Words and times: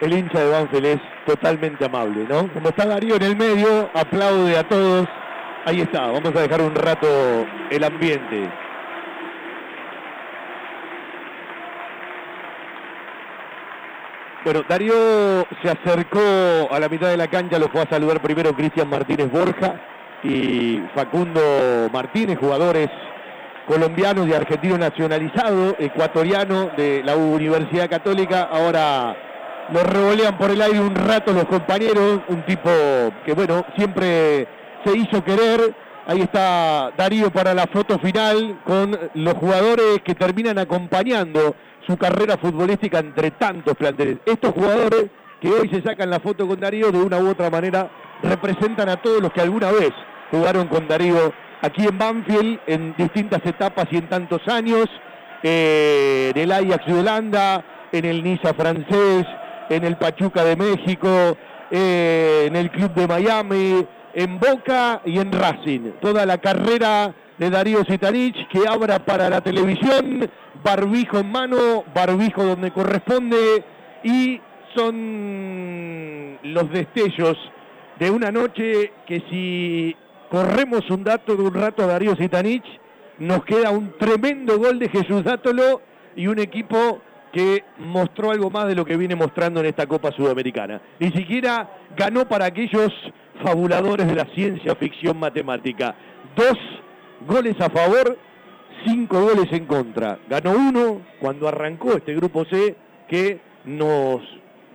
el 0.00 0.12
hincha 0.12 0.40
de 0.40 0.50
Banfield 0.50 0.86
es 0.86 1.00
totalmente 1.26 1.84
amable, 1.84 2.26
¿no? 2.28 2.52
Como 2.52 2.70
está 2.70 2.86
Darío 2.86 3.16
en 3.16 3.22
el 3.22 3.36
medio, 3.36 3.90
aplaude 3.94 4.56
a 4.56 4.66
todos. 4.66 5.06
Ahí 5.66 5.82
está, 5.82 6.06
vamos 6.06 6.34
a 6.34 6.40
dejar 6.40 6.62
un 6.62 6.74
rato 6.74 7.06
el 7.70 7.84
ambiente. 7.84 8.48
Bueno, 14.42 14.62
Darío 14.66 14.94
se 15.62 15.68
acercó 15.68 16.18
a 16.70 16.80
la 16.80 16.88
mitad 16.88 17.08
de 17.08 17.18
la 17.18 17.28
cancha, 17.28 17.58
lo 17.58 17.68
fue 17.68 17.82
a 17.82 17.90
saludar 17.90 18.22
primero 18.22 18.54
Cristian 18.54 18.88
Martínez 18.88 19.30
Borja 19.30 19.74
y 20.24 20.80
Facundo 20.94 21.90
Martínez, 21.92 22.38
jugadores 22.38 22.88
colombianos 23.66 24.26
y 24.26 24.32
argentino 24.32 24.78
nacionalizado, 24.78 25.76
ecuatoriano 25.78 26.70
de 26.74 27.02
la 27.04 27.16
Universidad 27.16 27.90
Católica. 27.90 28.48
Ahora 28.50 29.14
lo 29.72 29.82
revolean 29.82 30.36
por 30.36 30.50
el 30.50 30.60
aire 30.60 30.80
un 30.80 30.94
rato 30.94 31.32
los 31.32 31.44
compañeros, 31.44 32.20
un 32.28 32.42
tipo 32.42 32.70
que 33.24 33.34
bueno, 33.34 33.64
siempre 33.76 34.48
se 34.84 34.96
hizo 34.96 35.22
querer. 35.24 35.74
Ahí 36.06 36.22
está 36.22 36.90
Darío 36.96 37.30
para 37.30 37.54
la 37.54 37.66
foto 37.66 37.98
final 37.98 38.60
con 38.64 38.98
los 39.14 39.34
jugadores 39.34 40.00
que 40.04 40.14
terminan 40.14 40.58
acompañando 40.58 41.54
su 41.86 41.96
carrera 41.96 42.36
futbolística 42.36 42.98
entre 42.98 43.32
tantos 43.32 43.76
planteles. 43.76 44.18
Estos 44.26 44.52
jugadores 44.52 45.06
que 45.40 45.48
hoy 45.48 45.68
se 45.68 45.82
sacan 45.82 46.10
la 46.10 46.20
foto 46.20 46.46
con 46.48 46.58
Darío 46.58 46.90
de 46.90 46.98
una 46.98 47.18
u 47.18 47.30
otra 47.30 47.48
manera 47.48 47.90
representan 48.22 48.88
a 48.88 48.96
todos 48.96 49.22
los 49.22 49.32
que 49.32 49.40
alguna 49.40 49.70
vez 49.70 49.90
jugaron 50.30 50.66
con 50.68 50.88
Darío 50.88 51.32
aquí 51.62 51.86
en 51.86 51.98
Banfield 51.98 52.60
en 52.66 52.94
distintas 52.96 53.44
etapas 53.44 53.86
y 53.90 53.96
en 53.98 54.08
tantos 54.08 54.46
años, 54.48 54.86
eh, 55.42 56.32
en 56.34 56.42
el 56.42 56.52
Ajax 56.52 56.86
de 56.86 56.94
Holanda, 56.94 57.64
en 57.92 58.04
el 58.04 58.22
Niza 58.22 58.54
francés, 58.54 59.26
en 59.70 59.84
el 59.84 59.96
Pachuca 59.96 60.44
de 60.44 60.56
México, 60.56 61.08
eh, 61.70 62.44
en 62.48 62.56
el 62.56 62.70
Club 62.70 62.92
de 62.92 63.06
Miami, 63.06 63.86
en 64.12 64.38
Boca 64.38 65.00
y 65.04 65.18
en 65.18 65.30
Racing. 65.30 65.92
Toda 66.00 66.26
la 66.26 66.38
carrera 66.38 67.14
de 67.38 67.48
Darío 67.48 67.84
Zitanich 67.84 68.48
que 68.48 68.66
abra 68.68 68.98
para 68.98 69.30
la 69.30 69.40
televisión, 69.40 70.28
barbijo 70.62 71.18
en 71.20 71.30
mano, 71.30 71.84
barbijo 71.94 72.44
donde 72.44 72.72
corresponde 72.72 73.64
y 74.02 74.40
son 74.74 76.38
los 76.42 76.70
destellos 76.70 77.38
de 77.98 78.10
una 78.10 78.32
noche 78.32 78.92
que 79.06 79.22
si 79.30 79.96
corremos 80.30 80.90
un 80.90 81.04
dato 81.04 81.36
de 81.36 81.42
un 81.42 81.54
rato 81.54 81.84
a 81.84 81.86
Darío 81.86 82.16
Zitanich, 82.16 82.64
nos 83.18 83.44
queda 83.44 83.70
un 83.70 83.96
tremendo 83.98 84.58
gol 84.58 84.80
de 84.80 84.88
Jesús 84.88 85.22
Dátolo 85.22 85.82
y 86.16 86.26
un 86.26 86.40
equipo 86.40 87.00
que 87.32 87.64
mostró 87.78 88.30
algo 88.30 88.50
más 88.50 88.66
de 88.66 88.74
lo 88.74 88.84
que 88.84 88.96
viene 88.96 89.14
mostrando 89.14 89.60
en 89.60 89.66
esta 89.66 89.86
Copa 89.86 90.12
Sudamericana. 90.12 90.80
Ni 90.98 91.10
siquiera 91.12 91.70
ganó 91.96 92.28
para 92.28 92.46
aquellos 92.46 92.92
fabuladores 93.42 94.06
de 94.06 94.14
la 94.14 94.26
ciencia 94.34 94.74
ficción 94.74 95.18
matemática. 95.18 95.94
Dos 96.36 96.58
goles 97.26 97.60
a 97.60 97.70
favor, 97.70 98.18
cinco 98.84 99.20
goles 99.20 99.52
en 99.52 99.66
contra. 99.66 100.18
Ganó 100.28 100.52
uno 100.52 101.02
cuando 101.20 101.48
arrancó 101.48 101.96
este 101.96 102.14
grupo 102.14 102.44
C 102.44 102.76
que 103.08 103.40
nos 103.64 104.22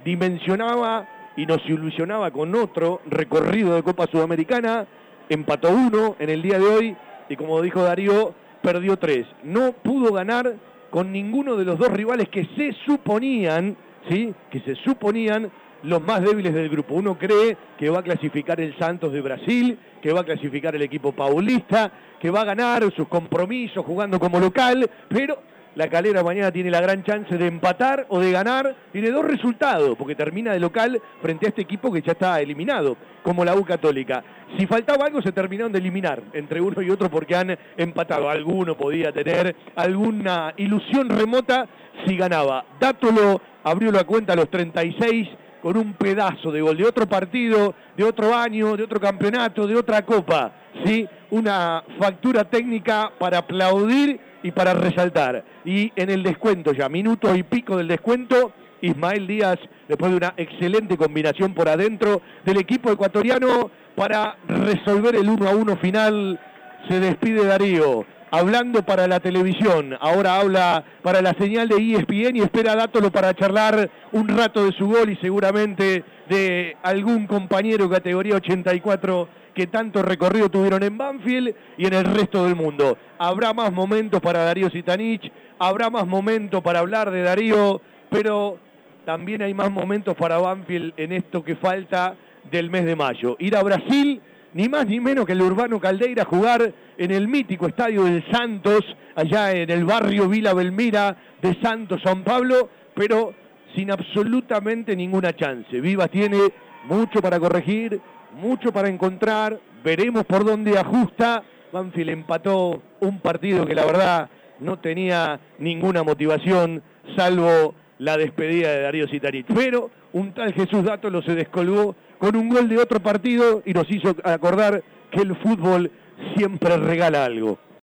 dimensionaba 0.04 1.08
y 1.36 1.46
nos 1.46 1.66
ilusionaba 1.66 2.32
con 2.32 2.56
otro 2.56 3.02
recorrido 3.06 3.76
de 3.76 3.84
Copa 3.84 4.08
Sudamericana. 4.08 4.88
Empató 5.28 5.70
uno 5.70 6.16
en 6.20 6.30
el 6.30 6.42
día 6.42 6.60
de 6.60 6.66
hoy 6.66 6.98
y 7.28 7.36
como 7.36 7.62
dijo 7.62 7.84
Darío, 7.84 8.34
perdió 8.62 8.98
tres. 8.98 9.26
No 9.44 9.74
pudo 9.74 10.14
ganar 10.14 10.56
con 10.96 11.12
ninguno 11.12 11.58
de 11.58 11.66
los 11.66 11.78
dos 11.78 11.90
rivales 11.90 12.30
que 12.30 12.48
se 12.56 12.72
suponían, 12.86 13.76
¿sí? 14.08 14.34
Que 14.50 14.62
se 14.62 14.76
suponían 14.76 15.52
los 15.84 16.02
más 16.02 16.22
débiles 16.22 16.54
del 16.54 16.70
grupo. 16.70 16.94
Uno 16.94 17.18
cree 17.18 17.58
que 17.78 17.90
va 17.90 18.00
a 18.00 18.02
clasificar 18.02 18.62
el 18.62 18.78
Santos 18.78 19.12
de 19.12 19.20
Brasil, 19.20 19.78
que 20.02 20.14
va 20.14 20.22
a 20.22 20.24
clasificar 20.24 20.74
el 20.74 20.84
equipo 20.84 21.12
paulista, 21.12 21.92
que 22.18 22.30
va 22.30 22.44
a 22.44 22.46
ganar 22.46 22.90
sus 22.94 23.10
compromisos 23.10 23.86
jugando 23.86 24.22
como 24.22 24.40
local, 24.40 24.90
pero 25.10 25.38
la 25.76 25.90
calera 25.90 26.24
mañana 26.24 26.52
tiene 26.52 26.72
la 26.72 26.80
gran 26.80 27.04
chance 27.04 27.38
de 27.38 27.48
empatar 27.48 28.06
o 28.10 28.20
de 28.20 28.32
ganar. 28.32 28.76
Tiene 28.94 29.12
dos 29.12 29.26
resultados, 29.26 29.98
porque 29.98 30.16
termina 30.16 30.54
de 30.54 30.60
local 30.60 31.02
frente 31.22 31.46
a 31.46 31.50
este 31.50 31.62
equipo 31.62 31.92
que 31.92 32.02
ya 32.02 32.14
está 32.14 32.40
eliminado, 32.40 32.96
como 33.22 33.44
la 33.44 33.56
U 33.56 33.66
Católica. 33.66 34.24
Si 34.58 34.66
faltaba 34.68 35.06
algo, 35.06 35.22
se 35.22 35.34
terminaron 35.34 35.74
de 35.74 35.80
eliminar 35.80 36.22
entre 36.34 36.62
uno 36.62 36.82
y 36.82 36.90
otro 36.90 37.10
porque 37.10 37.36
han 37.36 37.58
empatado. 37.76 38.30
Alguno 38.30 38.78
podía 38.78 39.12
tener 39.12 39.54
alguna 39.76 40.54
ilusión 40.56 41.10
remota 41.10 41.68
si 42.06 42.16
ganaba. 42.16 42.66
Dátolo 42.80 43.42
abrió 43.64 43.92
la 43.92 44.06
cuenta 44.06 44.34
a 44.34 44.38
los 44.38 44.50
36 44.50 45.28
con 45.62 45.76
un 45.78 45.94
pedazo 45.94 46.52
de 46.52 46.62
gol 46.62 46.78
de 46.78 46.86
otro 46.86 47.08
partido, 47.08 47.74
de 47.98 48.04
otro 48.04 48.34
año, 48.36 48.78
de 48.78 48.84
otro 48.84 49.00
campeonato, 49.00 49.68
de 49.68 49.76
otra 49.76 50.06
copa. 50.06 50.54
¿sí? 50.86 51.08
Una 51.32 51.84
factura 52.00 52.46
técnica 52.46 53.12
para 53.18 53.40
aplaudir 53.40 54.20
y 54.46 54.52
para 54.52 54.76
resaltar. 54.76 55.44
Y 55.66 55.92
en 55.96 56.12
el 56.12 56.22
descuento 56.22 56.72
ya, 56.72 56.88
minuto 56.88 57.36
y 57.36 57.42
pico 57.42 57.78
del 57.78 57.88
descuento, 57.88 58.54
Ismael 58.80 59.26
Díaz, 59.26 59.58
después 59.88 60.12
de 60.12 60.18
una 60.18 60.34
excelente 60.38 60.98
combinación 60.98 61.56
por 61.56 61.68
adentro 61.68 62.22
del 62.46 62.58
equipo 62.58 62.92
ecuatoriano 62.92 63.72
para 63.96 64.38
resolver 64.48 65.16
el 65.16 65.30
1 65.30 65.50
a 65.50 65.56
1 65.56 65.78
final, 65.78 66.40
se 66.88 67.00
despide 67.00 67.44
Darío 67.44 68.06
hablando 68.32 68.84
para 68.84 69.08
la 69.08 69.20
televisión, 69.20 69.98
ahora 70.00 70.40
habla 70.40 70.84
para 71.02 71.22
la 71.22 71.34
señal 71.34 71.68
de 71.68 71.76
ESPN 71.76 72.36
y 72.36 72.42
espera 72.42 72.74
a 72.74 72.76
Dátolo 72.76 73.12
para 73.12 73.34
charlar 73.34 73.90
un 74.12 74.28
rato 74.28 74.66
de 74.66 74.72
su 74.74 74.88
gol 74.88 75.10
y 75.10 75.16
seguramente 75.18 76.04
de 76.30 76.78
algún 76.84 77.28
compañero 77.28 77.90
categoría 77.90 78.36
84 78.36 79.28
que 79.54 79.68
tanto 79.68 80.02
recorrido 80.04 80.50
tuvieron 80.50 80.84
en 80.84 80.98
Banfield 80.98 81.56
y 81.78 81.88
en 81.88 81.94
el 81.94 82.04
resto 82.04 82.44
del 82.44 82.56
mundo. 82.56 82.98
Habrá 83.18 83.54
más 83.54 83.72
momentos 83.72 84.22
para 84.22 84.44
Darío 84.44 84.70
Sitanich, 84.70 85.32
habrá 85.58 85.90
más 85.90 86.06
momentos 86.06 86.62
para 86.62 86.80
hablar 86.80 87.10
de 87.10 87.22
Darío, 87.22 87.82
pero 88.10 88.60
también 89.06 89.42
hay 89.42 89.54
más 89.54 89.72
momentos 89.72 90.16
para 90.16 90.38
Banfield 90.40 90.94
en 90.98 91.14
esto 91.14 91.44
que 91.44 91.56
falta 91.56 92.16
del 92.52 92.70
mes 92.70 92.86
de 92.86 92.96
mayo. 92.96 93.38
Ir 93.40 93.56
a 93.56 93.64
Brasil 93.64 94.22
ni 94.56 94.70
más 94.70 94.88
ni 94.88 95.02
menos 95.02 95.26
que 95.26 95.34
el 95.34 95.42
Urbano 95.42 95.82
Caldeira 95.82 96.24
jugar 96.24 96.74
en 96.98 97.12
el 97.12 97.28
mítico 97.28 97.68
estadio 97.68 98.06
del 98.06 98.24
Santos, 98.32 98.86
allá 99.14 99.52
en 99.52 99.70
el 99.70 99.84
barrio 99.84 100.30
Vila 100.30 100.54
Belmira 100.54 101.18
de 101.42 101.60
Santos, 101.62 102.02
San 102.02 102.24
Pablo, 102.24 102.70
pero 102.96 103.34
sin 103.76 103.92
absolutamente 103.92 104.96
ninguna 104.96 105.36
chance. 105.36 105.82
Vivas 105.82 106.10
tiene 106.10 106.38
mucho 106.86 107.22
para 107.22 107.38
corregir, 107.38 108.00
mucho 108.40 108.72
para 108.72 108.88
encontrar, 108.88 109.60
veremos 109.84 110.24
por 110.24 110.46
dónde 110.46 110.80
ajusta. 110.80 111.44
Banfield 111.74 112.12
empató 112.12 112.82
un 113.02 113.20
partido 113.20 113.66
que 113.66 113.76
la 113.76 113.86
verdad 113.86 114.30
no 114.62 114.80
tenía 114.80 115.38
ninguna 115.60 116.02
motivación, 116.02 116.82
salvo 117.18 117.76
la 118.00 118.18
despedida 118.18 118.72
de 118.72 118.82
Darío 118.82 119.08
Citarich. 119.08 119.48
Pero 119.54 119.90
un 120.14 120.34
tal 120.34 120.54
Jesús 120.54 120.84
lo 120.84 121.22
se 121.22 121.36
descolgó 121.36 121.96
con 122.18 122.36
un 122.36 122.50
gol 122.50 122.70
de 122.70 122.78
otro 122.78 123.00
partido 123.00 123.62
y 123.66 123.74
nos 123.74 123.90
hizo 123.90 124.16
acordar 124.24 124.84
que 125.12 125.22
el 125.22 125.36
fútbol 125.36 125.92
siempre 126.36 126.78
regala 126.78 127.26
algo. 127.26 127.60